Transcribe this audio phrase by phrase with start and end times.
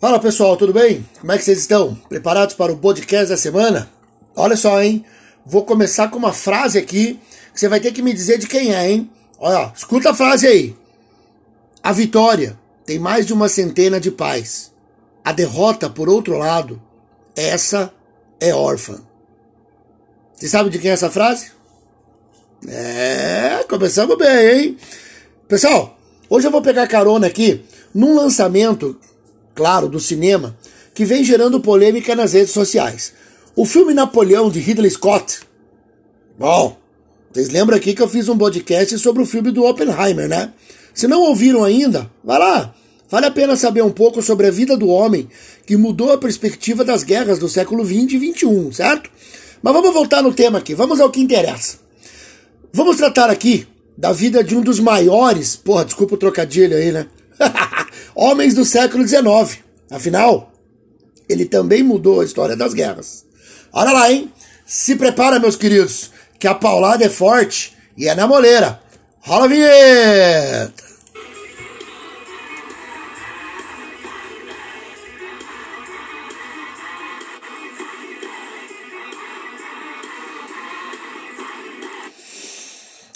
[0.00, 1.04] Fala pessoal, tudo bem?
[1.18, 1.96] Como é que vocês estão?
[2.08, 3.90] Preparados para o podcast da semana?
[4.36, 5.04] Olha só, hein?
[5.44, 7.18] Vou começar com uma frase aqui
[7.52, 9.10] que você vai ter que me dizer de quem é, hein?
[9.40, 10.76] Olha, escuta a frase aí.
[11.82, 12.56] A vitória
[12.86, 14.72] tem mais de uma centena de pais.
[15.24, 16.80] A derrota, por outro lado,
[17.34, 17.92] essa
[18.38, 19.00] é órfã.
[20.32, 21.50] Você sabe de quem é essa frase?
[22.68, 24.76] É, começamos bem, hein?
[25.48, 25.98] Pessoal,
[26.30, 28.96] hoje eu vou pegar carona aqui num lançamento
[29.58, 30.56] claro, do cinema,
[30.94, 33.12] que vem gerando polêmica nas redes sociais.
[33.56, 35.40] O filme Napoleão de Ridley Scott.
[36.38, 36.76] Bom,
[37.32, 40.52] vocês lembram aqui que eu fiz um podcast sobre o filme do Oppenheimer, né?
[40.94, 42.72] Se não ouviram ainda, vai lá.
[43.10, 45.28] Vale a pena saber um pouco sobre a vida do homem
[45.66, 49.10] que mudou a perspectiva das guerras do século XX e XXI, certo?
[49.60, 51.78] Mas vamos voltar no tema aqui, vamos ao que interessa.
[52.72, 53.66] Vamos tratar aqui
[53.96, 57.08] da vida de um dos maiores, porra, desculpa o trocadilho aí, né?
[58.20, 59.62] Homens do século XIX.
[59.88, 60.52] Afinal,
[61.28, 63.24] ele também mudou a história das guerras.
[63.72, 64.32] Olha lá, hein?
[64.66, 68.82] Se prepara, meus queridos, que a paulada é forte e é na moleira.
[69.20, 70.88] Rola a vinheta!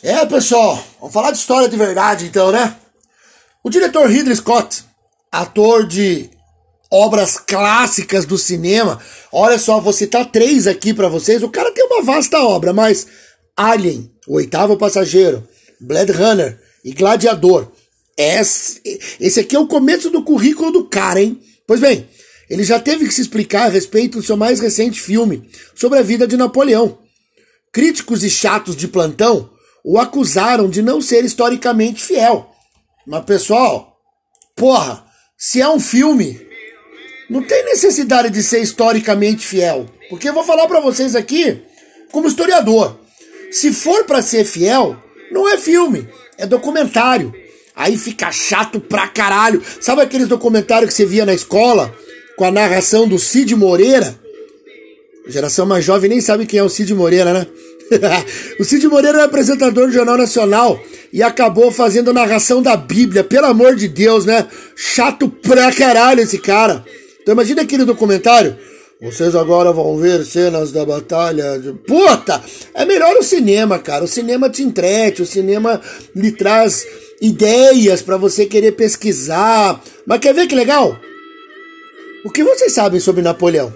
[0.01, 2.77] É, pessoal, vamos falar de história de verdade então, né?
[3.65, 4.92] O diretor Ridley Scott,
[5.33, 6.29] ator de
[6.91, 9.01] obras clássicas do cinema,
[9.33, 11.43] olha só, vou citar três aqui para vocês.
[11.43, 13.07] O cara tem uma vasta obra, mas
[13.57, 15.49] Alien, O Oitavo Passageiro,
[15.81, 17.73] Blade Runner e Gladiador.
[18.17, 21.41] Esse, aqui é o começo do currículo do cara, hein?
[21.67, 22.07] Pois bem,
[22.51, 26.03] ele já teve que se explicar a respeito do seu mais recente filme sobre a
[26.03, 26.99] vida de Napoleão.
[27.73, 29.51] Críticos e chatos de plantão
[29.83, 32.53] o acusaram de não ser historicamente fiel
[33.07, 33.97] mas, pessoal,
[34.55, 35.05] porra,
[35.45, 36.41] se é um filme,
[37.29, 39.87] não tem necessidade de ser historicamente fiel.
[40.09, 41.61] Porque eu vou falar para vocês aqui,
[42.13, 42.97] como historiador,
[43.51, 44.97] se for para ser fiel,
[45.33, 46.07] não é filme,
[46.39, 47.35] é documentário.
[47.75, 49.61] Aí fica chato pra caralho.
[49.81, 51.93] Sabe aqueles documentários que você via na escola,
[52.37, 54.17] com a narração do Cid Moreira?
[55.27, 57.47] A geração mais jovem nem sabe quem é o Cid Moreira, né?
[58.61, 60.81] o Cid Moreira é apresentador do Jornal Nacional
[61.13, 64.49] e acabou fazendo a narração da Bíblia, pelo amor de Deus, né?
[64.75, 66.85] Chato pra caralho esse cara.
[67.21, 68.57] Então imagina aquele documentário.
[69.03, 71.59] Vocês agora vão ver cenas da batalha.
[71.59, 71.73] De...
[71.73, 72.41] Puta!
[72.73, 74.05] É melhor o cinema, cara.
[74.05, 75.81] O cinema te entrete, o cinema
[76.15, 76.87] lhe traz
[77.21, 79.83] ideias para você querer pesquisar.
[80.07, 80.97] Mas quer ver que legal?
[82.25, 83.75] O que vocês sabem sobre Napoleão?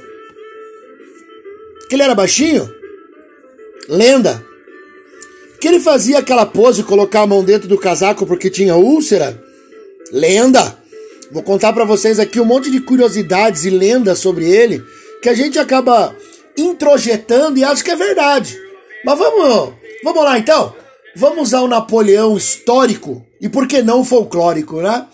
[1.88, 2.72] Que ele era baixinho?
[3.88, 4.45] Lenda.
[5.60, 9.42] Que ele fazia aquela pose colocar a mão dentro do casaco porque tinha úlcera?
[10.12, 10.78] Lenda.
[11.32, 14.82] Vou contar para vocês aqui um monte de curiosidades e lendas sobre ele
[15.22, 16.14] que a gente acaba
[16.56, 18.56] introjetando e acha que é verdade.
[19.04, 19.74] Mas vamos,
[20.04, 20.74] vamos lá então.
[21.14, 25.06] Vamos ao Napoleão histórico e por que não folclórico, né?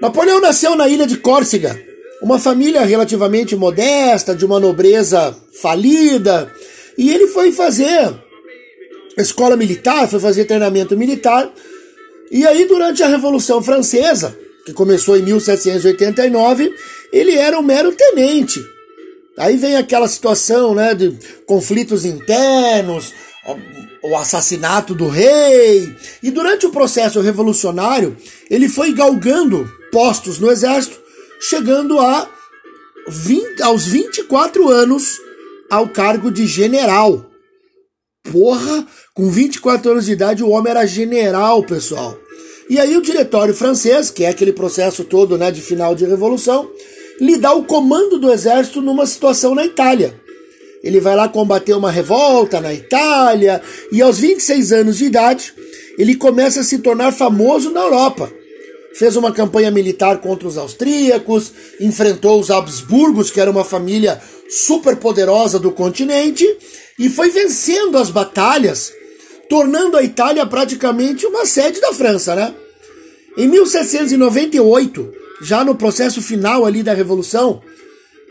[0.00, 1.80] Napoleão nasceu na ilha de Córcega,
[2.20, 6.52] uma família relativamente modesta, de uma nobreza falida,
[6.98, 8.12] e ele foi fazer
[9.22, 11.50] escola militar, foi fazer treinamento militar.
[12.30, 16.74] E aí, durante a Revolução Francesa, que começou em 1789,
[17.12, 18.60] ele era um mero tenente.
[19.36, 23.12] Aí vem aquela situação né, de conflitos internos,
[24.02, 25.94] o assassinato do rei.
[26.22, 28.16] E durante o processo revolucionário,
[28.48, 31.00] ele foi galgando postos no exército,
[31.40, 32.28] chegando a
[33.08, 35.18] 20, aos 24 anos
[35.68, 37.30] ao cargo de general.
[38.30, 42.18] Porra, com 24 anos de idade o homem era general, pessoal.
[42.68, 46.68] E aí o diretório francês, que é aquele processo todo né, de final de revolução,
[47.20, 50.18] lhe dá o comando do exército numa situação na Itália.
[50.82, 53.62] Ele vai lá combater uma revolta na Itália
[53.92, 55.54] e aos 26 anos de idade
[55.98, 58.30] ele começa a se tornar famoso na Europa.
[58.94, 64.96] Fez uma campanha militar contra os austríacos, enfrentou os Habsburgos, que era uma família super
[64.96, 66.46] poderosa do continente,
[66.98, 68.92] e foi vencendo as batalhas,
[69.48, 72.54] tornando a Itália praticamente uma sede da França, né?
[73.36, 77.60] Em 1798, já no processo final ali da Revolução,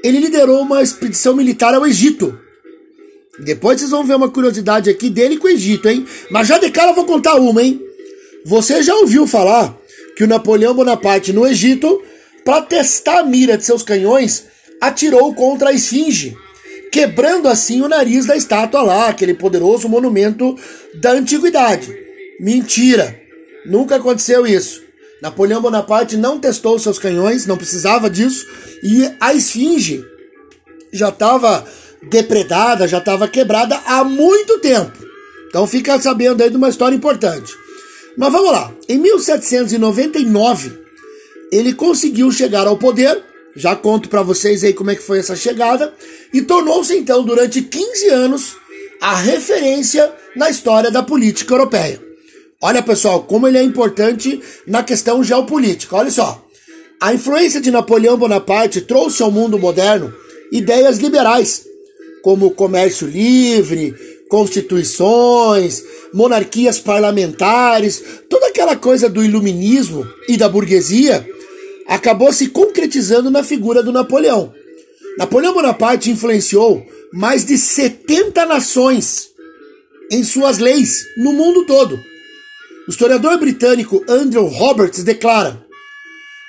[0.02, 2.40] ele liderou uma expedição militar ao Egito.
[3.40, 6.06] Depois vocês vão ver uma curiosidade aqui dele com o Egito, hein?
[6.32, 7.82] Mas já de cara eu vou contar uma, hein?
[8.46, 9.78] Você já ouviu falar
[10.16, 12.02] que o Napoleão Bonaparte no Egito,
[12.46, 14.46] para testar a mira de seus canhões,
[14.80, 16.38] atirou contra a esfinge,
[16.92, 20.58] quebrando assim o nariz da estátua lá, aquele poderoso monumento
[20.96, 21.96] da antiguidade.
[22.40, 23.20] Mentira!
[23.66, 24.84] Nunca aconteceu isso.
[25.22, 28.46] Napoleão Bonaparte não testou seus canhões, não precisava disso,
[28.84, 30.04] e a esfinge
[30.92, 31.66] já estava
[32.10, 34.92] depredada, já estava quebrada há muito tempo.
[35.48, 37.54] Então fica sabendo aí de uma história importante.
[38.18, 38.72] Mas vamos lá.
[38.88, 40.72] Em 1799,
[41.52, 43.24] ele conseguiu chegar ao poder.
[43.56, 45.94] Já conto para vocês aí como é que foi essa chegada
[46.34, 48.56] e tornou-se então durante 15 anos
[49.00, 52.02] a referência na história da política europeia.
[52.62, 55.96] Olha, pessoal, como ele é importante na questão geopolítica.
[55.96, 56.44] Olha só.
[57.00, 60.14] A influência de Napoleão Bonaparte trouxe ao mundo moderno
[60.52, 61.66] ideias liberais,
[62.24, 63.94] como comércio livre,
[64.30, 65.84] constituições,
[66.14, 71.28] monarquias parlamentares, toda aquela coisa do iluminismo e da burguesia
[71.88, 74.54] acabou se concretizando na figura do Napoleão.
[75.18, 79.30] Napoleão Bonaparte influenciou mais de 70 nações
[80.12, 82.00] em suas leis no mundo todo.
[82.88, 85.64] O historiador britânico Andrew Roberts declara: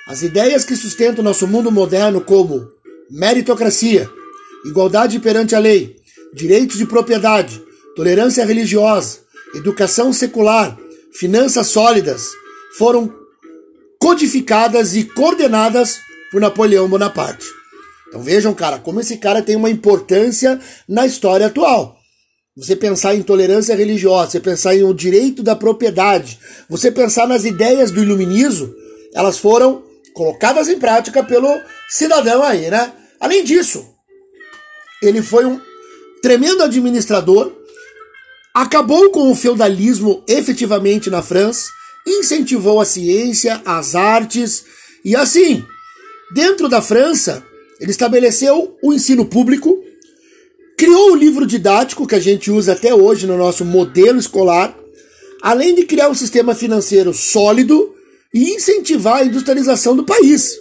[0.08, 2.66] as ideias que sustentam nosso mundo moderno, como
[3.10, 4.08] meritocracia,
[4.64, 5.96] igualdade perante a lei,
[6.34, 7.62] direitos de propriedade,
[7.94, 9.18] tolerância religiosa,
[9.54, 10.76] educação secular,
[11.12, 12.24] finanças sólidas,
[12.76, 13.12] foram
[14.00, 15.98] codificadas e coordenadas
[16.32, 17.46] por Napoleão Bonaparte.
[18.08, 21.96] Então vejam, cara, como esse cara tem uma importância na história atual.
[22.56, 26.38] Você pensar em tolerância religiosa, você pensar em o direito da propriedade,
[26.68, 28.72] você pensar nas ideias do iluminismo,
[29.14, 29.84] elas foram
[30.14, 31.48] colocadas em prática pelo
[31.88, 32.92] cidadão aí, né?
[33.20, 33.84] Além disso,
[35.02, 35.60] ele foi um
[36.24, 37.52] tremendo administrador,
[38.54, 41.68] acabou com o feudalismo efetivamente na França,
[42.06, 44.64] incentivou a ciência, as artes
[45.04, 45.62] e assim,
[46.32, 47.44] dentro da França,
[47.78, 49.78] ele estabeleceu o ensino público,
[50.78, 54.74] criou o livro didático que a gente usa até hoje no nosso modelo escolar,
[55.42, 57.94] além de criar um sistema financeiro sólido
[58.32, 60.58] e incentivar a industrialização do país.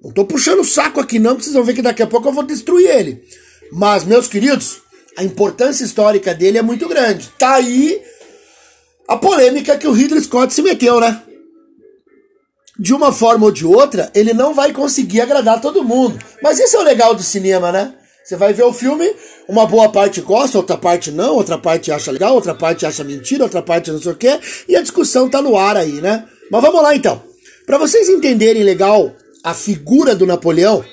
[0.00, 2.28] Não estou puxando o saco aqui não, porque vocês vão ver que daqui a pouco
[2.28, 3.24] eu vou destruir ele.
[3.72, 4.82] Mas, meus queridos,
[5.16, 7.30] a importância histórica dele é muito grande.
[7.38, 8.02] Tá aí
[9.08, 11.22] a polêmica que o Ridley Scott se meteu, né?
[12.78, 16.18] De uma forma ou de outra, ele não vai conseguir agradar todo mundo.
[16.42, 17.94] Mas esse é o legal do cinema, né?
[18.22, 19.10] Você vai ver o filme,
[19.48, 23.42] uma boa parte gosta, outra parte não, outra parte acha legal, outra parte acha mentira,
[23.42, 24.38] outra parte não sei o quê,
[24.68, 26.24] e a discussão tá no ar aí, né?
[26.50, 27.22] Mas vamos lá então.
[27.66, 30.84] Para vocês entenderem legal a figura do Napoleão,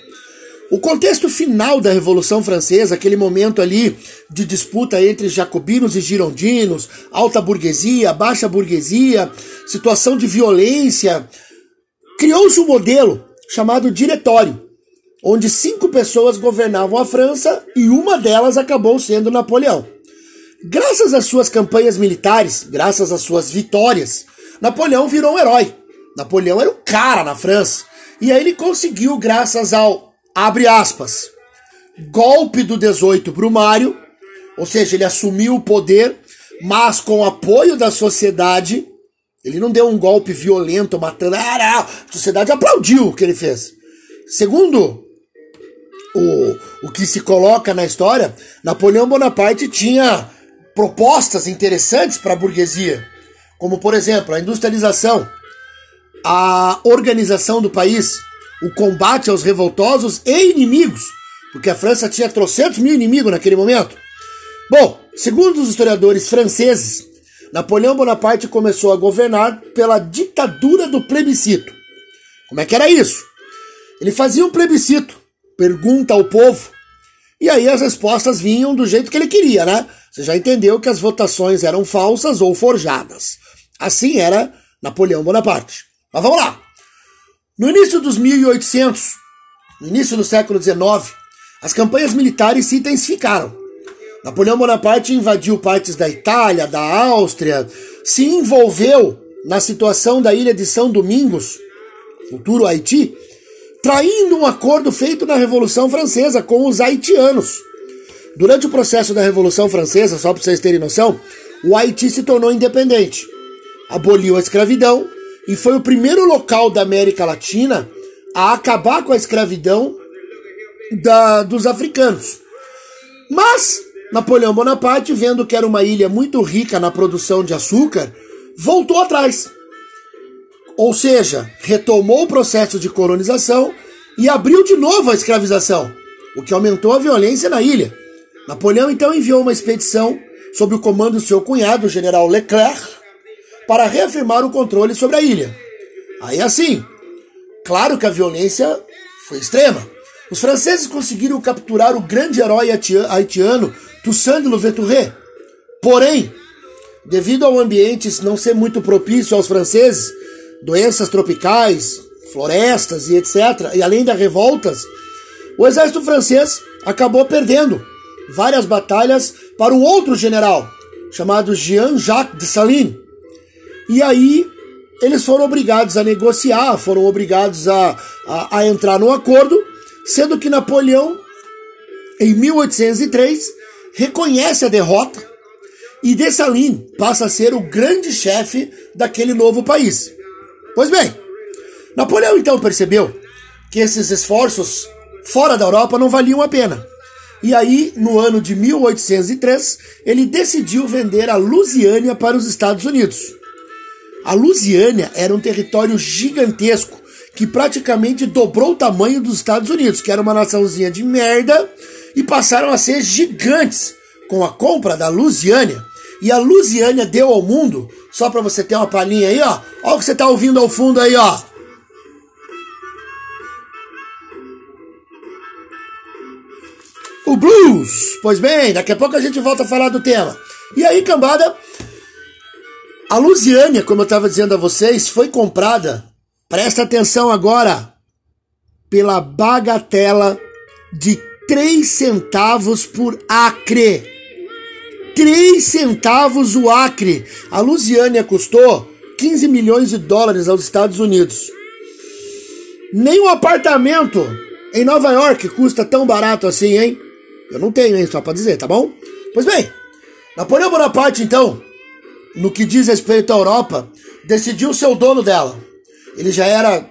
[0.71, 3.97] o contexto final da Revolução Francesa, aquele momento ali
[4.29, 9.31] de disputa entre jacobinos e girondinos, alta burguesia, baixa burguesia,
[9.65, 11.27] situação de violência,
[12.19, 14.61] criou-se um modelo chamado diretório,
[15.23, 19.87] onde cinco pessoas governavam a França e uma delas acabou sendo Napoleão.
[20.63, 24.25] Graças às suas campanhas militares, graças às suas vitórias,
[24.61, 25.73] Napoleão virou um herói.
[26.15, 27.85] Napoleão era o cara na França.
[28.21, 30.08] E aí ele conseguiu, graças ao
[30.45, 31.29] abre aspas,
[32.11, 33.97] golpe do 18 Brumário,
[34.57, 36.15] ou seja, ele assumiu o poder,
[36.61, 38.85] mas com apoio da sociedade,
[39.43, 43.73] ele não deu um golpe violento, matando, ah, a sociedade aplaudiu o que ele fez.
[44.27, 45.03] Segundo
[46.15, 48.33] o, o que se coloca na história,
[48.63, 50.29] Napoleão Bonaparte tinha
[50.73, 53.05] propostas interessantes para a burguesia,
[53.57, 55.27] como por exemplo a industrialização,
[56.23, 58.28] a organização do país,
[58.61, 61.03] o combate aos revoltosos e inimigos,
[61.51, 63.95] porque a França tinha trocentos mil inimigos naquele momento.
[64.69, 67.07] Bom, segundo os historiadores franceses,
[67.51, 71.73] Napoleão Bonaparte começou a governar pela ditadura do plebiscito.
[72.47, 73.23] Como é que era isso?
[73.99, 75.19] Ele fazia um plebiscito,
[75.57, 76.71] pergunta ao povo,
[77.41, 79.87] e aí as respostas vinham do jeito que ele queria, né?
[80.11, 83.37] Você já entendeu que as votações eram falsas ou forjadas.
[83.79, 85.85] Assim era Napoleão Bonaparte.
[86.13, 86.59] Mas vamos lá.
[87.59, 89.15] No início dos 1800,
[89.81, 90.79] no início do século XIX,
[91.61, 93.53] as campanhas militares se intensificaram.
[94.23, 97.67] Napoleão Bonaparte invadiu partes da Itália, da Áustria,
[98.01, 101.59] se envolveu na situação da ilha de São Domingos,
[102.29, 103.13] futuro Haiti,
[103.83, 107.61] traindo um acordo feito na Revolução Francesa com os haitianos.
[108.37, 111.19] Durante o processo da Revolução Francesa, só para vocês terem noção,
[111.65, 113.27] o Haiti se tornou independente,
[113.89, 115.18] aboliu a escravidão
[115.49, 117.89] e foi o primeiro local da América Latina
[118.35, 119.97] a acabar com a escravidão
[121.01, 122.37] da, dos africanos.
[123.31, 123.81] Mas
[124.13, 128.13] Napoleão Bonaparte, vendo que era uma ilha muito rica na produção de açúcar,
[128.55, 129.49] voltou atrás.
[130.77, 133.73] Ou seja, retomou o processo de colonização
[134.19, 135.91] e abriu de novo a escravização,
[136.37, 137.91] o que aumentou a violência na ilha.
[138.47, 140.19] Napoleão então enviou uma expedição
[140.53, 142.98] sob o comando do seu cunhado, o general Leclerc,
[143.69, 145.55] para reafirmar o controle sobre a ilha.
[146.23, 146.83] Aí assim,
[147.63, 148.79] claro que a violência
[149.27, 149.87] foi extrema.
[150.31, 153.71] Os franceses conseguiram capturar o grande herói haitiano
[154.03, 155.13] Toussaint Louverture.
[155.83, 156.33] Porém,
[157.05, 160.11] devido ao ambiente não ser muito propício aos franceses,
[160.63, 162.01] doenças tropicais,
[162.33, 164.81] florestas e etc., e além das revoltas,
[165.59, 167.85] o exército francês acabou perdendo
[168.31, 170.67] várias batalhas para um outro general,
[171.11, 173.08] chamado Jean-Jacques de Salines.
[173.89, 174.45] E aí
[175.01, 179.57] eles foram obrigados a negociar, foram obrigados a, a, a entrar no acordo,
[180.05, 181.19] sendo que Napoleão,
[182.19, 183.49] em 1803,
[183.93, 185.27] reconhece a derrota
[186.03, 190.13] e Dessalines passa a ser o grande chefe daquele novo país.
[190.75, 191.13] Pois bem,
[191.95, 193.13] Napoleão então percebeu
[193.71, 194.87] que esses esforços
[195.23, 196.85] fora da Europa não valiam a pena.
[197.41, 203.38] E aí, no ano de 1803, ele decidiu vender a Lusiânia para os Estados Unidos.
[204.29, 207.01] A Lusiânia era um território gigantesco
[207.35, 211.67] que praticamente dobrou o tamanho dos Estados Unidos, que era uma naçãozinha de merda,
[212.15, 213.95] e passaram a ser gigantes
[214.29, 215.83] com a compra da Lusiânia.
[216.21, 219.61] E a Lusiânia deu ao mundo, só para você ter uma palhinha aí, ó.
[219.83, 221.39] Olha o que você tá ouvindo ao fundo aí, ó.
[227.25, 228.19] O blues.
[228.21, 230.37] Pois bem, daqui a pouco a gente volta a falar do tema.
[230.77, 231.57] E aí, cambada,
[233.09, 236.05] a Lusiânia, como eu estava dizendo a vocês, foi comprada,
[236.47, 237.93] presta atenção agora,
[238.89, 240.39] pela bagatela
[240.93, 244.03] de 3 centavos por acre.
[245.15, 247.25] 3 centavos o acre.
[247.49, 251.51] A Lusiânia custou 15 milhões de dólares aos Estados Unidos.
[252.93, 254.25] Nem um apartamento
[254.73, 256.99] em Nova York custa tão barato assim, hein?
[257.51, 258.07] Eu não tenho, hein?
[258.07, 258.91] Só pra dizer, tá bom?
[259.33, 259.67] Pois bem,
[260.37, 261.61] Napoleão Bonaparte, então,
[262.35, 263.91] no que diz respeito à Europa,
[264.25, 265.57] decidiu ser o dono dela.
[266.17, 266.87] Ele já era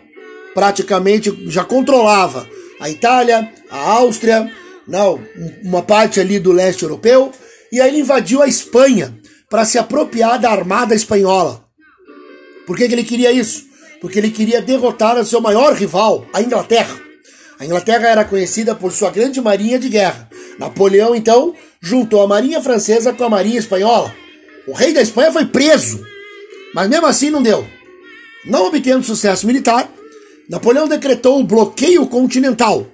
[0.54, 2.48] praticamente, já controlava
[2.80, 4.50] a Itália, a Áustria,
[4.86, 5.20] não,
[5.62, 7.32] uma parte ali do leste europeu,
[7.70, 9.16] e aí ele invadiu a Espanha
[9.50, 11.64] para se apropriar da armada espanhola.
[12.66, 13.66] Por que, que ele queria isso?
[14.00, 16.98] Porque ele queria derrotar o seu maior rival, a Inglaterra.
[17.58, 20.28] A Inglaterra era conhecida por sua grande marinha de guerra.
[20.58, 24.14] Napoleão, então, juntou a marinha francesa com a marinha espanhola.
[24.68, 26.04] O rei da Espanha foi preso,
[26.74, 27.66] mas mesmo assim não deu.
[28.44, 29.90] Não obtendo sucesso militar,
[30.48, 32.86] Napoleão decretou o bloqueio continental.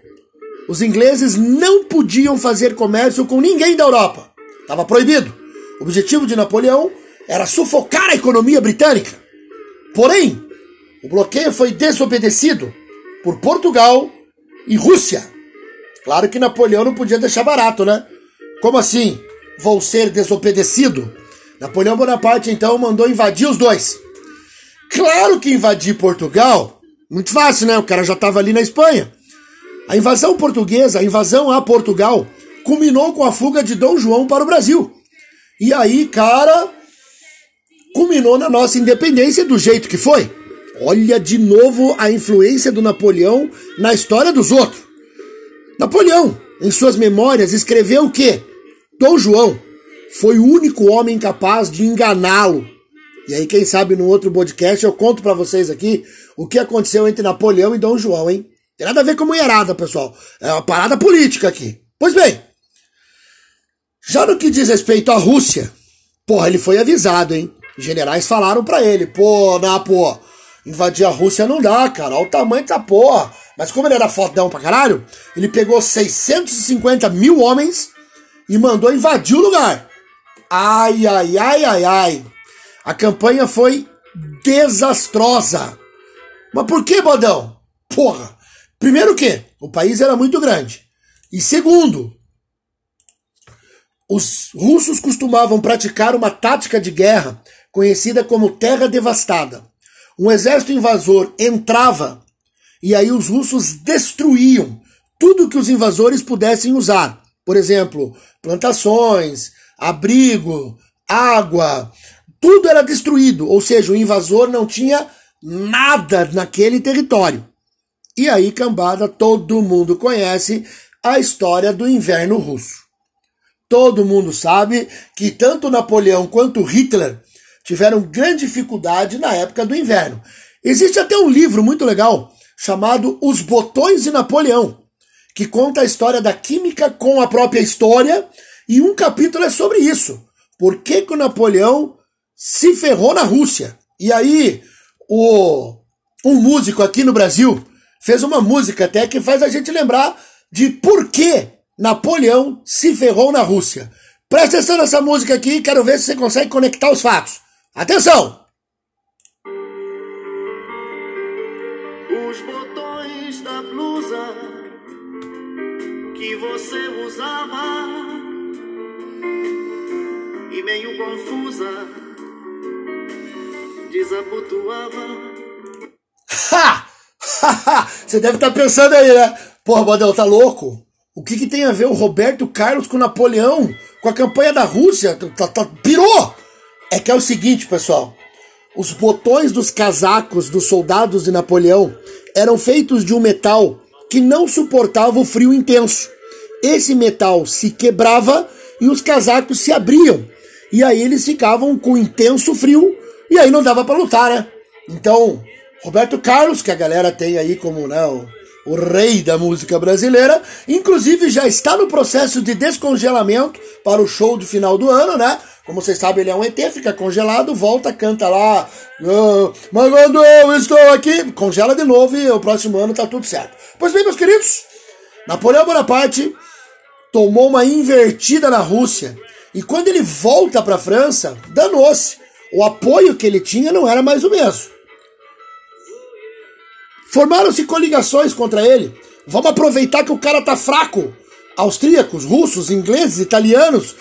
[0.69, 4.33] Os ingleses não podiam fazer comércio com ninguém da Europa.
[4.61, 5.35] Estava proibido.
[5.81, 6.93] O objetivo de Napoleão
[7.29, 9.11] era sufocar a economia britânica.
[9.93, 10.41] Porém,
[11.03, 12.73] o bloqueio foi desobedecido
[13.25, 14.09] por Portugal
[14.67, 15.29] e Rússia.
[16.05, 18.07] Claro que Napoleão não podia deixar barato, né?
[18.63, 19.21] Como assim?
[19.59, 21.24] Vou ser desobedecido?
[21.61, 23.99] Napoleão Bonaparte então mandou invadir os dois.
[24.91, 26.81] Claro que invadir Portugal,
[27.11, 27.79] muito fácil, né?
[27.79, 29.13] O cara já estava ali na Espanha.
[29.89, 32.27] A invasão portuguesa, a invasão a Portugal,
[32.65, 34.93] culminou com a fuga de Dom João para o Brasil.
[35.61, 36.69] E aí, cara,
[37.95, 40.31] culminou na nossa independência do jeito que foi.
[40.81, 44.83] Olha de novo a influência do Napoleão na história dos outros.
[45.79, 48.41] Napoleão, em suas memórias, escreveu que
[48.99, 49.59] Dom João
[50.11, 52.69] foi o único homem capaz de enganá-lo.
[53.27, 56.05] E aí, quem sabe no outro podcast eu conto para vocês aqui
[56.37, 58.47] o que aconteceu entre Napoleão e Dom João, hein?
[58.77, 60.17] Tem nada a ver com mulherada, pessoal.
[60.41, 61.81] É uma parada política aqui.
[61.99, 62.41] Pois bem,
[64.07, 65.73] já no que diz respeito à Rússia,
[66.27, 67.51] porra, ele foi avisado, hein?
[67.79, 70.19] Generais falaram para ele, pô, na pô,
[70.67, 72.15] invadir a Rússia não dá, cara.
[72.15, 73.33] Olha o tamanho dessa porra.
[73.57, 75.05] Mas como ele era fodão pra caralho,
[75.37, 77.91] ele pegou 650 mil homens
[78.49, 79.89] e mandou invadir o lugar.
[80.51, 82.25] Ai, ai, ai, ai, ai.
[82.85, 83.89] A campanha foi
[84.43, 85.79] desastrosa.
[86.53, 87.59] Mas por que, bodão?
[87.89, 88.37] Porra.
[88.79, 90.83] Primeiro que o país era muito grande.
[91.33, 92.15] E segundo,
[94.09, 99.65] os russos costumavam praticar uma tática de guerra conhecida como terra devastada.
[100.19, 102.25] Um exército invasor entrava
[102.83, 104.81] e aí os russos destruíam
[105.19, 107.23] tudo que os invasores pudessem usar.
[107.45, 110.79] Por exemplo, plantações, abrigo,
[111.09, 111.93] água,
[112.41, 115.07] tudo era destruído, ou seja, o invasor não tinha
[115.43, 117.47] nada naquele território.
[118.17, 120.65] E aí, cambada, todo mundo conhece
[121.03, 122.85] a história do inverno russo.
[123.69, 127.21] Todo mundo sabe que tanto Napoleão quanto Hitler
[127.65, 130.23] tiveram grande dificuldade na época do inverno.
[130.63, 134.79] Existe até um livro muito legal chamado Os Botões de Napoleão,
[135.35, 138.27] que conta a história da química com a própria história,
[138.69, 140.25] e um capítulo é sobre isso.
[140.59, 141.97] Por que, que o Napoleão
[142.35, 143.79] se ferrou na Rússia?
[143.99, 144.63] E aí,
[145.09, 145.77] o,
[146.25, 147.63] um músico aqui no Brasil
[148.01, 150.19] fez uma música até que faz a gente lembrar
[150.51, 153.91] de por que Napoleão se ferrou na Rússia.
[154.29, 157.41] Presta atenção nessa música aqui, quero ver se você consegue conectar os fatos.
[157.75, 158.41] Atenção!
[162.29, 164.35] Os botões da blusa
[166.17, 168.14] que você usava
[170.51, 172.05] e meio confusa
[173.91, 175.07] desabotoava.
[176.53, 176.87] Ha!
[178.07, 179.37] Você deve estar tá pensando aí, né?
[179.65, 180.85] Porra, Badel, tá louco?
[181.15, 183.73] O que, que tem a ver o Roberto Carlos com Napoleão?
[184.03, 185.17] Com a campanha da Rússia?
[185.37, 186.35] Tá, tá, pirou!
[186.91, 188.15] É que é o seguinte, pessoal.
[188.77, 191.97] Os botões dos casacos dos soldados de Napoleão
[192.35, 193.79] eram feitos de um metal
[194.11, 196.11] que não suportava o frio intenso.
[196.63, 198.49] Esse metal se quebrava
[198.85, 200.29] e os casacos se abriam.
[200.71, 202.95] E aí eles ficavam com intenso frio
[203.31, 204.47] e aí não dava para lutar, né?
[204.89, 205.43] Então,
[205.83, 208.29] Roberto Carlos, que a galera tem aí como né, o,
[208.67, 214.37] o rei da música brasileira, inclusive já está no processo de descongelamento para o show
[214.37, 215.39] do final do ano, né?
[215.65, 218.69] Como vocês sabem, ele é um ET, fica congelado, volta, canta lá.
[219.01, 223.25] Oh, mas quando eu estou aqui, congela de novo e o próximo ano tá tudo
[223.25, 223.57] certo.
[223.79, 224.65] Pois bem, meus queridos,
[225.27, 226.35] Napoleão Bonaparte
[227.15, 229.17] tomou uma invertida na Rússia.
[229.55, 232.17] E quando ele volta para a França, danou-se.
[232.53, 234.73] O apoio que ele tinha não era mais o mesmo.
[237.13, 238.93] Formaram-se coligações contra ele.
[239.29, 241.15] Vamos aproveitar que o cara tá fraco.
[241.57, 243.95] Austríacos, russos, ingleses, italianos.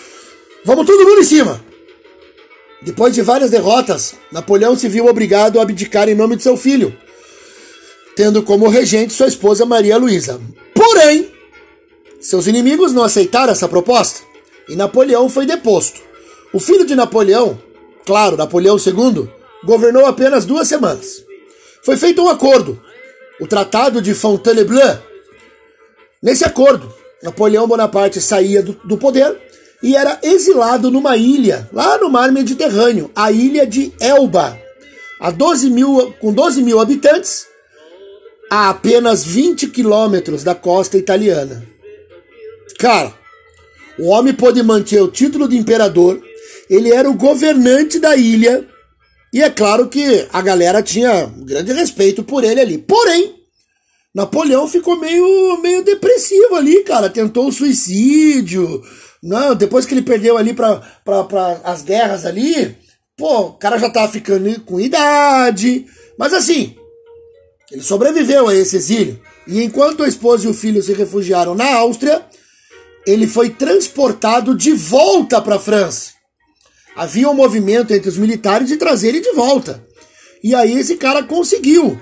[0.64, 1.64] Vamos todo mundo em cima.
[2.82, 6.96] Depois de várias derrotas, Napoleão se viu obrigado a abdicar em nome de seu filho,
[8.16, 10.40] tendo como regente sua esposa Maria Luísa.
[10.74, 11.32] Porém,
[12.24, 14.22] seus inimigos não aceitaram essa proposta
[14.68, 16.00] e Napoleão foi deposto.
[16.54, 17.60] O filho de Napoleão,
[18.06, 19.28] claro, Napoleão II,
[19.64, 21.22] governou apenas duas semanas.
[21.82, 22.80] Foi feito um acordo
[23.40, 24.98] o Tratado de Fontainebleau.
[26.22, 29.38] Nesse acordo, Napoleão Bonaparte saía do, do poder
[29.82, 34.58] e era exilado numa ilha, lá no mar Mediterrâneo, a ilha de Elba,
[35.20, 37.46] a 12 mil, com 12 mil habitantes,
[38.50, 41.73] a apenas 20 quilômetros da costa italiana.
[42.78, 43.12] Cara,
[43.98, 46.20] o homem pôde manter o título de imperador,
[46.68, 48.66] ele era o governante da ilha
[49.34, 52.78] e é claro que a galera tinha grande respeito por ele ali.
[52.78, 53.34] Porém,
[54.14, 57.10] Napoleão ficou meio, meio depressivo ali, cara.
[57.10, 58.80] Tentou o suicídio.
[59.20, 60.80] Não, depois que ele perdeu ali para
[61.64, 62.76] as guerras ali,
[63.16, 65.84] pô, o cara já tava ficando com idade.
[66.16, 66.76] Mas assim,
[67.72, 69.20] ele sobreviveu a esse exílio.
[69.48, 72.24] E enquanto a esposa e o filho se refugiaram na Áustria,
[73.06, 76.14] ele foi transportado de volta para a França
[76.94, 79.84] havia um movimento entre os militares de trazer ele de volta.
[80.42, 82.00] E aí esse cara conseguiu.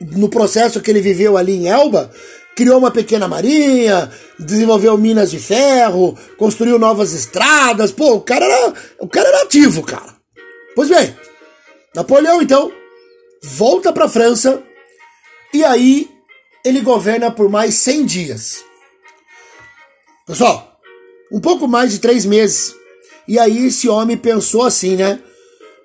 [0.00, 2.10] No processo que ele viveu ali em Elba,
[2.56, 7.92] criou uma pequena marinha, desenvolveu minas de ferro, construiu novas estradas.
[7.92, 10.16] Pô, o cara era, o cara era ativo, cara.
[10.74, 11.14] Pois bem,
[11.94, 12.72] Napoleão então
[13.42, 14.62] volta para a França
[15.52, 16.08] e aí
[16.64, 18.69] ele governa por mais 100 dias.
[20.30, 20.78] Pessoal,
[21.32, 22.72] um pouco mais de três meses
[23.26, 25.18] e aí esse homem pensou assim, né?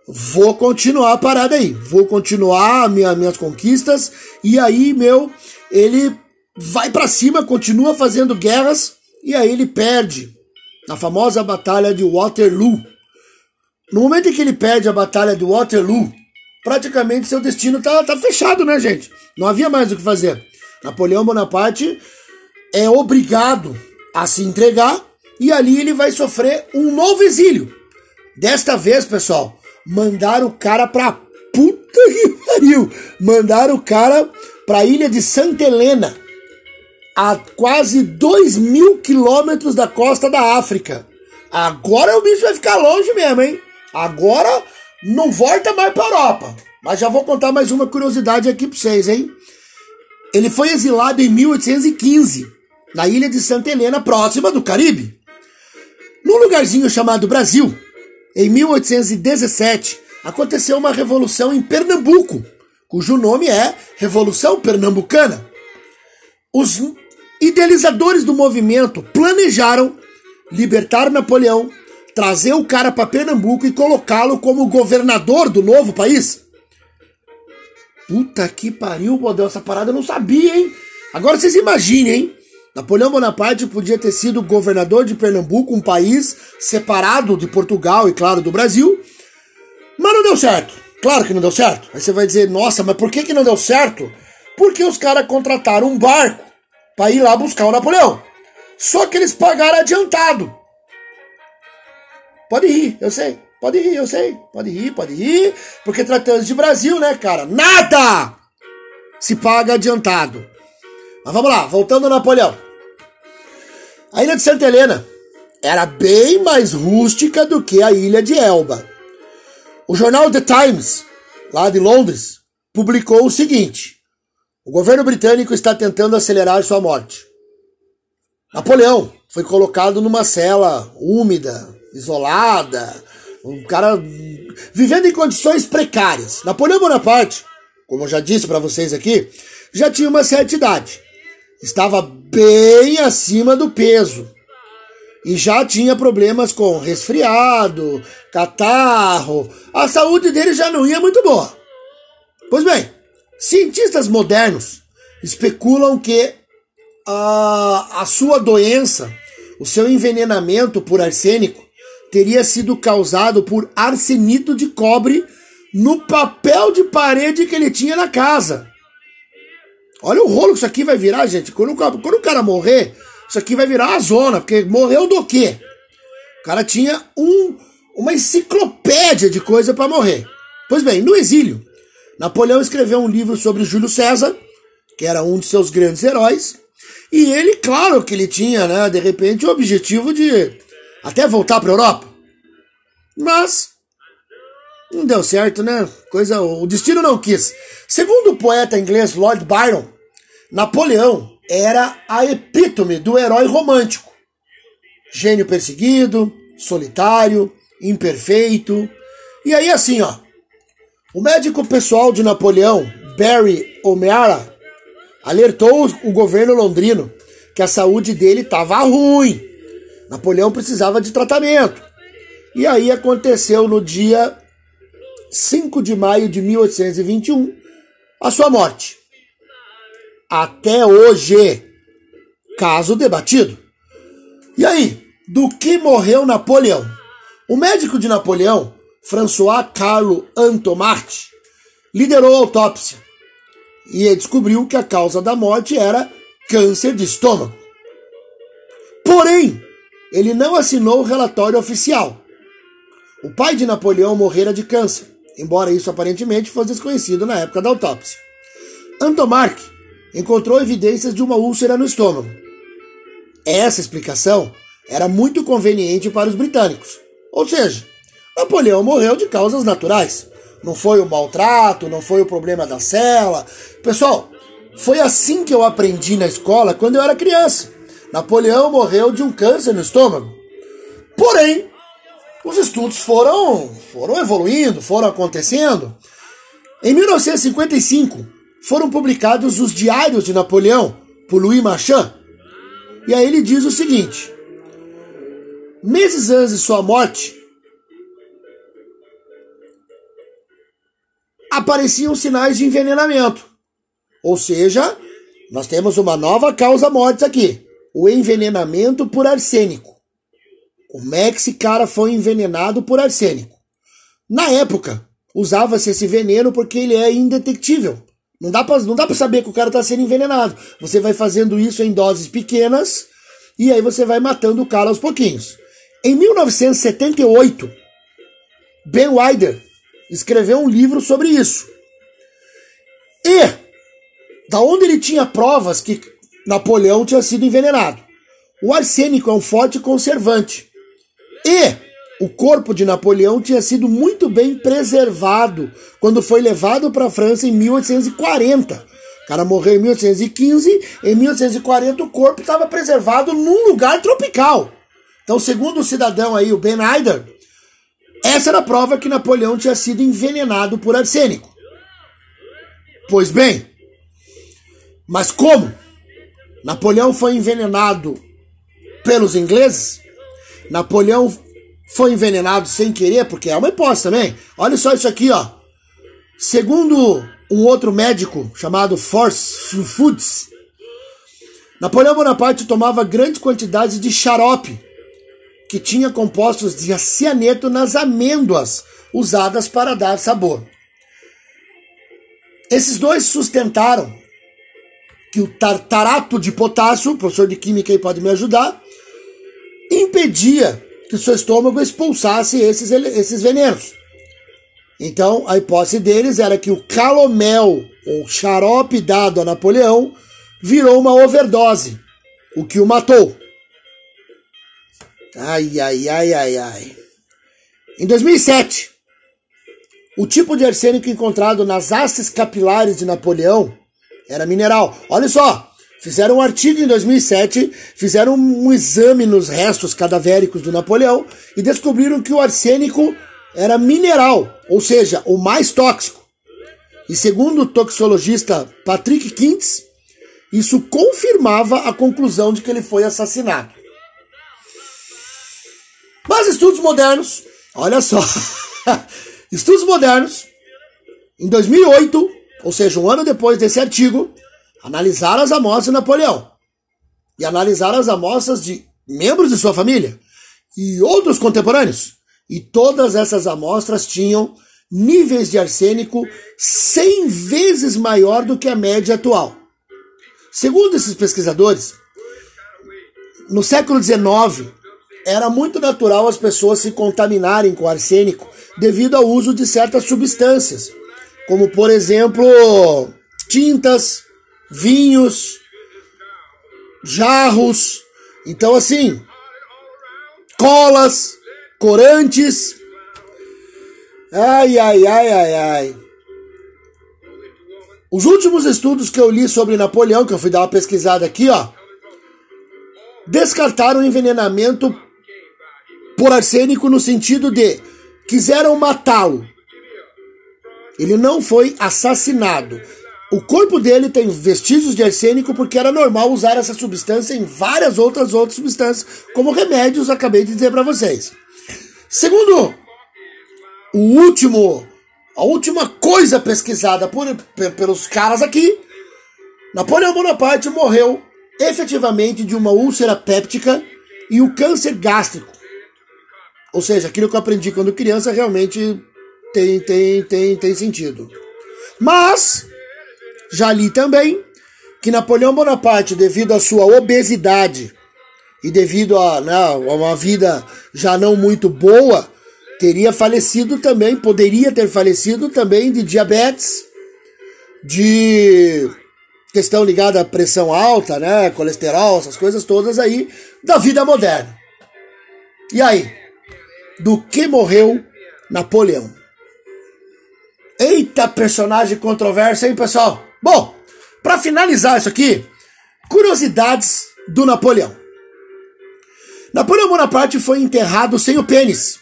[0.07, 4.11] Vou continuar a parada aí, vou continuar minha, minhas conquistas.
[4.43, 5.31] E aí, meu,
[5.71, 6.15] ele
[6.55, 10.31] vai para cima, continua fazendo guerras e aí ele perde
[10.87, 12.79] na famosa batalha de Waterloo.
[13.91, 16.13] No momento em que ele perde a batalha de Waterloo,
[16.63, 19.11] praticamente seu destino tá, tá fechado, né, gente?
[19.35, 20.39] Não havia mais o que fazer.
[20.83, 21.99] Napoleão Bonaparte
[22.75, 23.75] é obrigado
[24.15, 25.05] a se entregar
[25.41, 27.75] e ali ele vai sofrer um novo exílio.
[28.37, 31.19] Desta vez, pessoal, mandaram o cara pra
[31.53, 32.89] puta que pariu.
[33.19, 34.29] Mandaram o cara
[34.65, 36.15] pra ilha de Santa Helena,
[37.13, 41.05] a quase 2 mil quilômetros da costa da África.
[41.51, 43.59] Agora o bicho vai ficar longe mesmo, hein?
[43.93, 44.63] Agora
[45.03, 46.55] não volta mais pra Europa.
[46.81, 49.29] Mas já vou contar mais uma curiosidade aqui pra vocês, hein?
[50.33, 52.54] Ele foi exilado em 1815,
[52.95, 55.19] na ilha de Santa Helena, próxima do Caribe.
[56.23, 57.77] Num lugarzinho chamado Brasil,
[58.33, 62.43] em 1817, aconteceu uma revolução em Pernambuco,
[62.87, 65.45] cujo nome é Revolução Pernambucana.
[66.53, 66.81] Os
[67.41, 69.97] idealizadores do movimento planejaram
[70.49, 71.69] libertar Napoleão,
[72.15, 76.45] trazer o cara para Pernambuco e colocá-lo como governador do novo país.
[78.07, 80.71] Puta que pariu, Bodel, essa parada eu não sabia, hein?
[81.13, 82.44] Agora vocês imaginem, hein?
[82.75, 88.41] Napoleão Bonaparte podia ter sido governador de Pernambuco, um país separado de Portugal e, claro,
[88.41, 89.01] do Brasil,
[89.97, 90.73] mas não deu certo.
[91.01, 91.89] Claro que não deu certo.
[91.93, 94.11] Aí você vai dizer, nossa, mas por que, que não deu certo?
[94.57, 96.43] Porque os caras contrataram um barco
[96.97, 98.21] para ir lá buscar o Napoleão.
[98.77, 100.53] Só que eles pagaram adiantado.
[102.49, 103.39] Pode rir, eu sei.
[103.61, 104.37] Pode rir, eu sei.
[104.51, 105.53] Pode rir, pode rir.
[105.85, 107.45] Porque tratando de Brasil, né, cara?
[107.45, 108.33] Nada
[109.17, 110.45] se paga adiantado.
[111.23, 112.64] Mas vamos lá, voltando ao Napoleão.
[114.11, 115.05] A ilha de Santa Helena
[115.61, 118.87] era bem mais rústica do que a ilha de Elba.
[119.87, 121.05] O jornal The Times,
[121.51, 122.39] lá de Londres,
[122.73, 123.97] publicou o seguinte:
[124.65, 127.25] o governo britânico está tentando acelerar sua morte.
[128.53, 133.03] Napoleão foi colocado numa cela úmida, isolada,
[133.43, 134.01] um cara
[134.73, 136.41] vivendo em condições precárias.
[136.43, 137.45] Napoleão Bonaparte,
[137.87, 139.29] como eu já disse para vocês aqui,
[139.73, 141.04] já tinha uma certa idade.
[141.61, 144.29] Estava bem acima do peso.
[145.25, 149.49] E já tinha problemas com resfriado, catarro.
[149.73, 151.51] A saúde dele já não ia muito boa.
[152.49, 152.89] Pois bem,
[153.39, 154.83] cientistas modernos
[155.23, 156.35] especulam que
[157.07, 159.11] a, a sua doença,
[159.59, 161.63] o seu envenenamento por arsênico,
[162.11, 165.25] teria sido causado por arsenito de cobre
[165.73, 168.74] no papel de parede que ele tinha na casa.
[170.07, 171.51] Olha o rolo que isso aqui vai virar, gente.
[171.51, 172.95] Quando, quando o cara morrer,
[173.27, 175.57] isso aqui vai virar uma zona, porque morreu do quê?
[176.41, 177.57] O cara tinha um,
[177.95, 180.27] uma enciclopédia de coisa para morrer.
[180.69, 181.59] Pois bem, no exílio,
[182.19, 184.37] Napoleão escreveu um livro sobre Júlio César,
[184.95, 186.55] que era um de seus grandes heróis,
[187.11, 190.55] e ele, claro que ele tinha, né, de repente, o objetivo de
[191.03, 192.07] até voltar para Europa.
[193.17, 193.69] Mas
[194.93, 195.89] não deu certo, né?
[196.11, 197.55] Coisa, o destino não quis.
[197.87, 199.94] Segundo o poeta inglês Lord Byron,
[200.55, 204.09] Napoleão era a epítome do herói romântico.
[205.13, 208.89] Gênio perseguido, solitário, imperfeito.
[209.45, 210.15] E aí assim, ó.
[211.13, 214.57] O médico pessoal de Napoleão, Barry O'Meara,
[215.25, 217.11] alertou o governo londrino
[217.53, 219.41] que a saúde dele estava ruim.
[220.09, 221.83] Napoleão precisava de tratamento.
[222.55, 224.37] E aí aconteceu no dia
[225.29, 227.53] 5 de maio de 1821
[228.21, 229.03] a sua morte.
[230.29, 231.63] Até hoje,
[232.57, 233.57] caso debatido.
[234.57, 236.83] E aí, do que morreu Napoleão?
[237.47, 241.27] O médico de Napoleão, François Carlo Antomart,
[241.93, 242.97] liderou a autópsia
[243.93, 246.11] e descobriu que a causa da morte era
[246.49, 247.55] câncer de estômago.
[249.03, 249.61] Porém,
[250.11, 252.19] ele não assinou o relatório oficial.
[253.23, 255.05] O pai de Napoleão morrera de câncer,
[255.37, 258.17] embora isso aparentemente fosse desconhecido na época da autópsia.
[258.99, 259.74] Antomarque
[260.15, 262.29] encontrou evidências de uma úlcera no estômago.
[263.45, 264.51] Essa explicação
[264.87, 266.99] era muito conveniente para os britânicos.
[267.31, 267.85] Ou seja,
[268.35, 270.27] Napoleão morreu de causas naturais.
[270.63, 273.45] Não foi o maltrato, não foi o problema da cela.
[273.83, 274.29] Pessoal,
[274.77, 277.71] foi assim que eu aprendi na escola quando eu era criança.
[278.11, 280.33] Napoleão morreu de um câncer no estômago.
[281.17, 281.69] Porém,
[282.43, 285.95] os estudos foram, foram evoluindo, foram acontecendo.
[286.83, 288.34] Em 1955,
[288.67, 290.97] foram publicados os Diários de Napoleão,
[291.29, 292.13] por Louis Marchand.
[293.07, 294.33] E aí ele diz o seguinte:
[295.83, 297.35] Meses antes de sua morte,
[301.51, 303.45] apareciam sinais de envenenamento.
[304.23, 304.97] Ou seja,
[305.51, 309.93] nós temos uma nova causa morte aqui: o envenenamento por arsênico.
[310.89, 313.55] Como é que esse cara foi envenenado por arsênico?
[314.27, 318.04] Na época, usava-se esse veneno porque ele é indetectível.
[318.39, 320.55] Não dá pra, não dá pra saber que o cara tá sendo envenenado.
[320.79, 323.07] Você vai fazendo isso em doses pequenas
[323.57, 325.57] e aí você vai matando o cara aos pouquinhos.
[326.03, 327.71] Em 1978,
[328.85, 329.61] Ben Wider
[330.11, 331.67] escreveu um livro sobre isso.
[333.25, 335.99] E da onde ele tinha provas que
[336.45, 338.03] Napoleão tinha sido envenenado.
[338.61, 340.69] O arsênico é um forte conservante.
[341.43, 341.84] E
[342.19, 347.47] o corpo de Napoleão tinha sido muito bem preservado quando foi levado para a França
[347.47, 348.85] em 1840.
[349.23, 354.71] O cara morreu em 1815, em 1840 o corpo estava preservado num lugar tropical.
[355.23, 357.23] Então, segundo o cidadão aí, o Ben Aider,
[358.23, 361.53] essa era a prova que Napoleão tinha sido envenenado por arsênico.
[363.09, 363.65] Pois bem,
[365.07, 365.73] mas como?
[366.63, 368.15] Napoleão foi envenenado
[369.03, 370.01] pelos ingleses?
[370.69, 371.31] Napoleão
[371.87, 374.35] foi envenenado sem querer, porque é uma hipótese também.
[374.57, 375.49] Olha só isso aqui, ó.
[376.37, 380.49] Segundo um outro médico chamado Force Foods,
[381.79, 384.79] Napoleão Bonaparte tomava grandes quantidades de xarope,
[385.69, 390.63] que tinha compostos de cianeto nas amêndoas usadas para dar sabor.
[392.69, 394.11] Esses dois sustentaram
[395.31, 398.81] que o tartarato de potássio, professor de química aí pode me ajudar,
[399.91, 403.93] impedia que seu estômago expulsasse esses, esses venenos.
[404.99, 410.15] Então, a hipótese deles era que o calomel, ou xarope dado a Napoleão,
[410.61, 411.99] virou uma overdose,
[412.55, 413.35] o que o matou.
[415.35, 416.97] Ai, ai, ai, ai, ai.
[417.99, 418.89] Em 2007,
[420.17, 423.77] o tipo de arsênico encontrado nas hastes capilares de Napoleão
[424.29, 424.97] era mineral.
[425.09, 425.74] Olha só,
[426.05, 431.25] fizeram um artigo em 2007, fizeram um exame nos restos cadavéricos do Napoleão
[431.57, 433.15] e descobriram que o arsênico
[433.55, 436.23] era mineral, ou seja, o mais tóxico.
[437.09, 439.83] E segundo o toxicologista Patrick Kintz,
[440.53, 443.73] isso confirmava a conclusão de que ele foi assassinado.
[446.29, 447.41] Mas estudos modernos,
[447.73, 448.19] olha só,
[449.51, 450.45] estudos modernos,
[451.39, 452.29] em 2008,
[452.63, 454.31] ou seja, um ano depois desse artigo,
[454.85, 456.51] analisaram as amostras de Napoleão
[457.39, 460.19] e analisaram as amostras de membros de sua família
[460.77, 462.17] e outros contemporâneos.
[462.47, 464.53] E todas essas amostras tinham
[464.91, 466.21] níveis de arsênico
[466.59, 469.57] 100 vezes maior do que a média atual.
[470.51, 471.95] Segundo esses pesquisadores,
[473.49, 474.71] no século XIX,
[475.25, 480.91] era muito natural as pessoas se contaminarem com arsênico devido ao uso de certas substâncias,
[481.47, 482.45] como por exemplo
[483.49, 484.24] tintas,
[484.69, 485.59] vinhos,
[487.03, 488.03] jarros.
[488.45, 489.21] Então, assim,
[490.59, 491.37] colas,
[491.79, 492.75] corantes.
[494.31, 495.95] Ai, ai, ai, ai, ai.
[498.11, 501.49] Os últimos estudos que eu li sobre Napoleão, que eu fui dar uma pesquisada aqui,
[501.49, 501.69] ó,
[503.27, 504.95] descartaram envenenamento
[506.17, 507.79] por arsênico no sentido de
[508.27, 509.45] quiseram matá-lo.
[510.97, 512.81] Ele não foi assassinado.
[513.31, 517.97] O corpo dele tem vestígios de arsênico porque era normal usar essa substância em várias
[517.97, 521.33] outras outras substâncias, como remédios, acabei de dizer para vocês.
[522.07, 522.73] Segundo
[523.93, 524.87] o último,
[525.35, 527.25] a última coisa pesquisada por,
[527.75, 528.79] pelos caras aqui,
[529.73, 531.21] Napoleão Bonaparte morreu
[531.59, 533.83] efetivamente de uma úlcera péptica
[534.29, 535.51] e o câncer gástrico.
[536.73, 539.01] Ou seja, aquilo que eu aprendi quando criança realmente
[539.53, 541.29] tem, tem, tem, tem sentido.
[541.99, 542.67] Mas
[543.55, 544.43] já li também
[545.01, 547.93] que Napoleão Bonaparte, devido à sua obesidade
[548.63, 552.27] e devido a, né, a uma vida já não muito boa,
[552.79, 556.83] teria falecido também, poderia ter falecido também de diabetes,
[557.83, 558.89] de
[559.53, 563.29] questão ligada à pressão alta, né, colesterol, essas coisas todas aí
[563.63, 564.57] da vida moderna.
[565.71, 566.11] E aí,
[566.99, 568.03] do que morreu
[568.51, 569.13] Napoleão?
[570.77, 573.24] Eita personagem controverso, hein, pessoal?
[573.45, 573.75] Bom,
[574.23, 575.45] para finalizar isso aqui,
[576.09, 577.95] curiosidades do Napoleão.
[579.53, 581.99] Napoleão Bonaparte foi enterrado sem o pênis.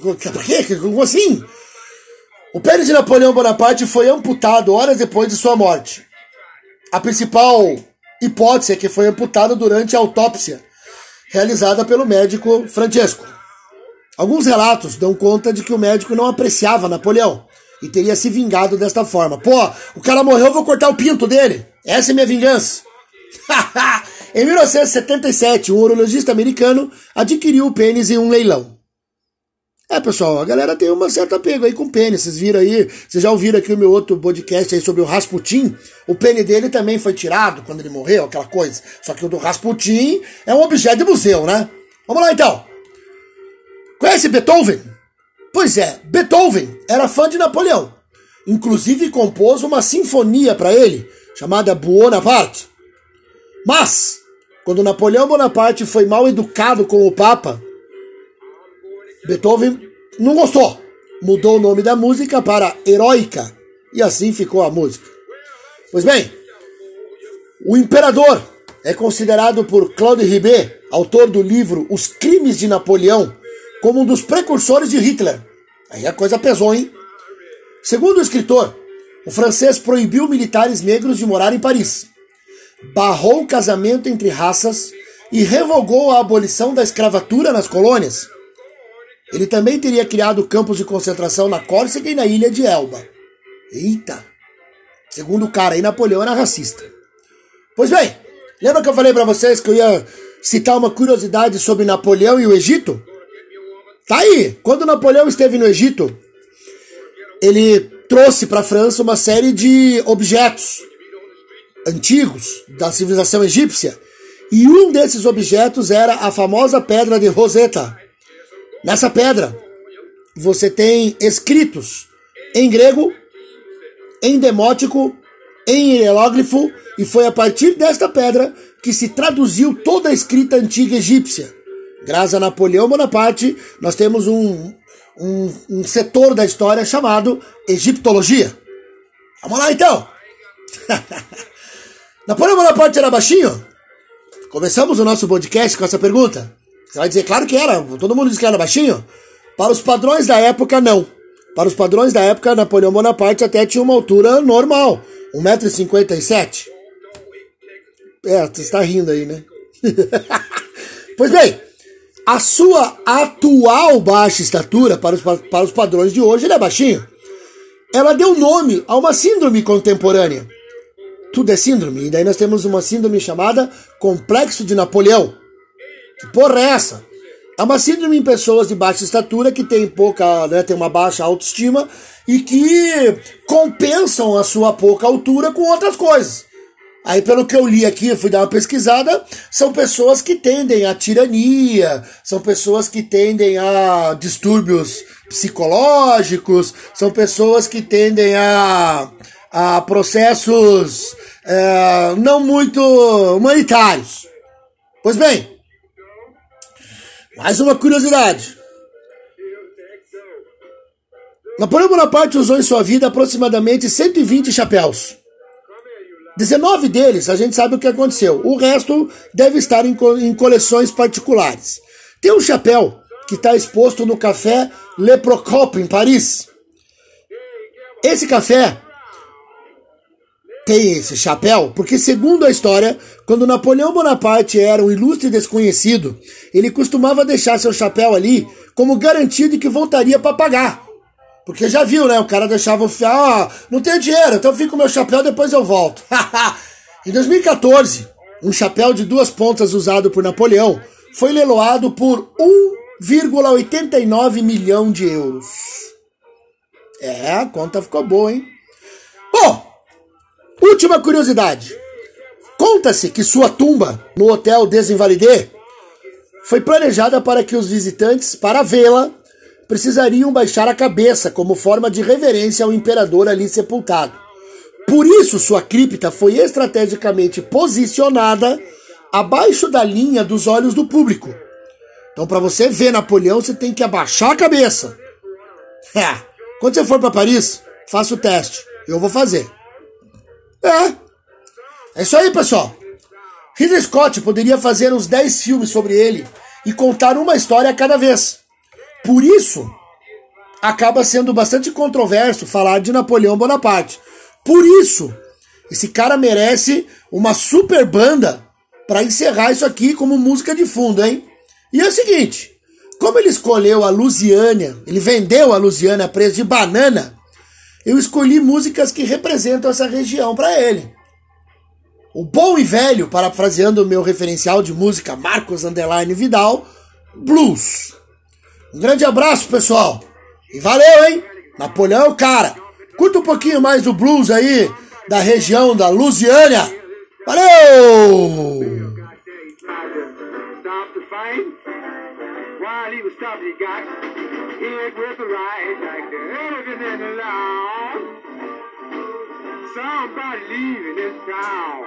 [0.00, 0.76] Por quê?
[0.76, 1.44] Como assim?
[2.54, 6.06] O pênis de Napoleão Bonaparte foi amputado horas depois de sua morte.
[6.90, 7.76] A principal
[8.22, 10.64] hipótese é que foi amputado durante a autópsia
[11.30, 13.26] realizada pelo médico Francesco.
[14.16, 17.46] Alguns relatos dão conta de que o médico não apreciava Napoleão
[17.82, 19.38] e teria se vingado desta forma.
[19.38, 21.64] Pô, o cara morreu, eu vou cortar o pinto dele.
[21.84, 22.82] Essa é minha vingança.
[24.34, 28.78] em 1977, um urologista americano adquiriu o pênis em um leilão.
[29.90, 32.22] É, pessoal, a galera tem uma certa apego aí com pênis.
[32.22, 35.74] Vocês viram aí, vocês já ouviram aqui o meu outro podcast aí sobre o Rasputin.
[36.06, 38.82] O pênis dele também foi tirado quando ele morreu, aquela coisa.
[39.02, 41.70] Só que o do Rasputin é um objeto de museu, né?
[42.06, 42.66] Vamos lá então.
[43.98, 44.97] Conhece Beethoven?
[45.52, 47.92] Pois é, Beethoven era fã de Napoleão.
[48.46, 52.68] Inclusive compôs uma sinfonia para ele, chamada Bonaparte.
[53.66, 54.20] Mas,
[54.64, 57.62] quando Napoleão Bonaparte foi mal educado com o Papa,
[59.26, 59.80] Beethoven
[60.18, 60.80] não gostou.
[61.22, 63.52] Mudou o nome da música para Heroica
[63.92, 65.06] e assim ficou a música.
[65.90, 66.30] Pois bem,
[67.66, 68.42] o imperador
[68.84, 73.34] é considerado por Claude Ribet, autor do livro Os Crimes de Napoleão,
[73.80, 75.40] como um dos precursores de Hitler.
[75.90, 76.92] Aí a coisa pesou, hein?
[77.82, 78.76] Segundo o escritor,
[79.24, 82.06] o francês proibiu militares negros de morar em Paris,
[82.94, 84.92] barrou o casamento entre raças
[85.30, 88.28] e revogou a abolição da escravatura nas colônias.
[89.32, 93.06] Ele também teria criado campos de concentração na Córcega e na ilha de Elba.
[93.70, 94.24] Eita!
[95.10, 96.82] Segundo o cara aí, Napoleão era racista.
[97.76, 98.16] Pois bem,
[98.60, 100.06] lembra que eu falei para vocês que eu ia
[100.42, 103.02] citar uma curiosidade sobre Napoleão e o Egito?
[104.08, 104.58] Tá aí!
[104.62, 106.16] Quando Napoleão esteve no Egito,
[107.42, 110.80] ele trouxe para a França uma série de objetos
[111.86, 113.98] antigos da civilização egípcia.
[114.50, 117.98] E um desses objetos era a famosa pedra de Rosetta.
[118.82, 119.54] Nessa pedra,
[120.34, 122.08] você tem escritos
[122.54, 123.12] em grego,
[124.22, 125.14] em demótico,
[125.66, 130.96] em hieróglifo, e foi a partir desta pedra que se traduziu toda a escrita antiga
[130.96, 131.57] egípcia.
[132.08, 134.72] Graças a Napoleão Bonaparte, nós temos um,
[135.20, 138.50] um, um setor da história chamado egiptologia.
[139.42, 140.08] Vamos lá então!
[142.26, 143.62] Napoleão Bonaparte era baixinho?
[144.50, 146.50] Começamos o nosso podcast com essa pergunta.
[146.86, 149.04] Você vai dizer, claro que era, todo mundo diz que era baixinho.
[149.54, 151.06] Para os padrões da época, não.
[151.54, 156.68] Para os padrões da época, Napoleão Bonaparte até tinha uma altura normal, 1,57m.
[158.24, 159.44] É, você está rindo aí, né?
[161.18, 161.67] pois bem,
[162.28, 167.02] a sua atual baixa estatura, para os, para os padrões de hoje, ele é baixinho.
[167.94, 170.46] Ela deu nome a uma síndrome contemporânea.
[171.32, 175.32] Tudo é síndrome, e daí nós temos uma síndrome chamada Complexo de Napoleão.
[176.20, 177.02] Que porra é essa?
[177.58, 181.24] É uma síndrome em pessoas de baixa estatura que tem pouca, né, tem uma baixa
[181.24, 181.88] autoestima
[182.28, 186.44] e que compensam a sua pouca altura com outras coisas.
[187.04, 190.84] Aí, pelo que eu li aqui, eu fui dar uma pesquisada, são pessoas que tendem
[190.84, 199.10] a tirania, são pessoas que tendem a distúrbios psicológicos, são pessoas que tendem a,
[199.50, 202.80] a processos é, não muito
[203.36, 204.26] humanitários.
[205.02, 205.58] Pois bem,
[207.36, 208.58] mais uma curiosidade.
[211.58, 215.16] Napoleão Bonaparte usou em sua vida aproximadamente 120 chapéus.
[216.38, 218.40] 19 deles a gente sabe o que aconteceu.
[218.44, 221.80] O resto deve estar em, co em coleções particulares.
[222.22, 226.48] Tem um chapéu que está exposto no café Le Procope, em Paris.
[228.04, 228.78] Esse café
[230.64, 232.96] tem esse chapéu porque, segundo a história,
[233.26, 236.16] quando Napoleão Bonaparte era um ilustre desconhecido,
[236.54, 238.46] ele costumava deixar seu chapéu ali
[238.76, 240.87] como garantia de que voltaria para pagar.
[241.48, 242.20] Porque já viu, né?
[242.20, 245.50] O cara deixava o fiar, ah, não tenho dinheiro, então fico com meu chapéu, depois
[245.50, 246.02] eu volto.
[247.06, 248.06] em 2014,
[248.42, 250.78] um chapéu de duas pontas usado por Napoleão
[251.14, 252.30] foi leiloado por
[253.02, 255.46] 1,89 milhão de euros.
[257.00, 258.44] É, a conta ficou boa, hein?
[259.32, 259.72] Bom,
[260.60, 261.74] última curiosidade.
[262.58, 265.48] Conta-se que sua tumba no Hotel Desinvalidé
[266.44, 269.10] foi planejada para que os visitantes, para vê-la,
[269.68, 274.18] precisariam baixar a cabeça como forma de reverência ao imperador ali sepultado.
[274.88, 278.58] Por isso, sua cripta foi estrategicamente posicionada
[279.12, 281.34] abaixo da linha dos olhos do público.
[282.12, 284.98] Então, para você ver Napoleão, você tem que abaixar a cabeça.
[285.94, 286.16] É.
[286.58, 288.64] Quando você for para Paris, faça o teste.
[288.88, 289.46] Eu vou fazer.
[290.64, 290.94] É.
[291.94, 292.74] É isso aí, pessoal.
[293.56, 296.26] Ridley Scott poderia fazer uns 10 filmes sobre ele
[296.64, 298.38] e contar uma história a cada vez.
[299.08, 299.66] Por isso,
[300.60, 303.98] acaba sendo bastante controverso falar de Napoleão Bonaparte.
[304.44, 305.10] Por isso,
[305.70, 308.46] esse cara merece uma super banda
[308.86, 311.24] para encerrar isso aqui como música de fundo, hein?
[311.72, 312.50] E é o seguinte,
[313.00, 317.18] como ele escolheu a Lusiânia, ele vendeu a Lusiânia a preço de banana,
[317.86, 320.94] eu escolhi músicas que representam essa região para ele.
[322.14, 326.68] O bom e velho, parafraseando o meu referencial de música Marcos Underline Vidal,
[327.16, 327.96] blues.
[328.74, 330.00] Um grande abraço, pessoal.
[330.52, 331.24] E valeu, hein?
[331.58, 332.54] Napoleão é cara.
[332.96, 334.70] Curta um pouquinho mais do blues aí,
[335.08, 336.62] da região da Lusiânia.
[337.26, 338.78] Valeu!
[349.74, 351.84] Somebody leaving this town.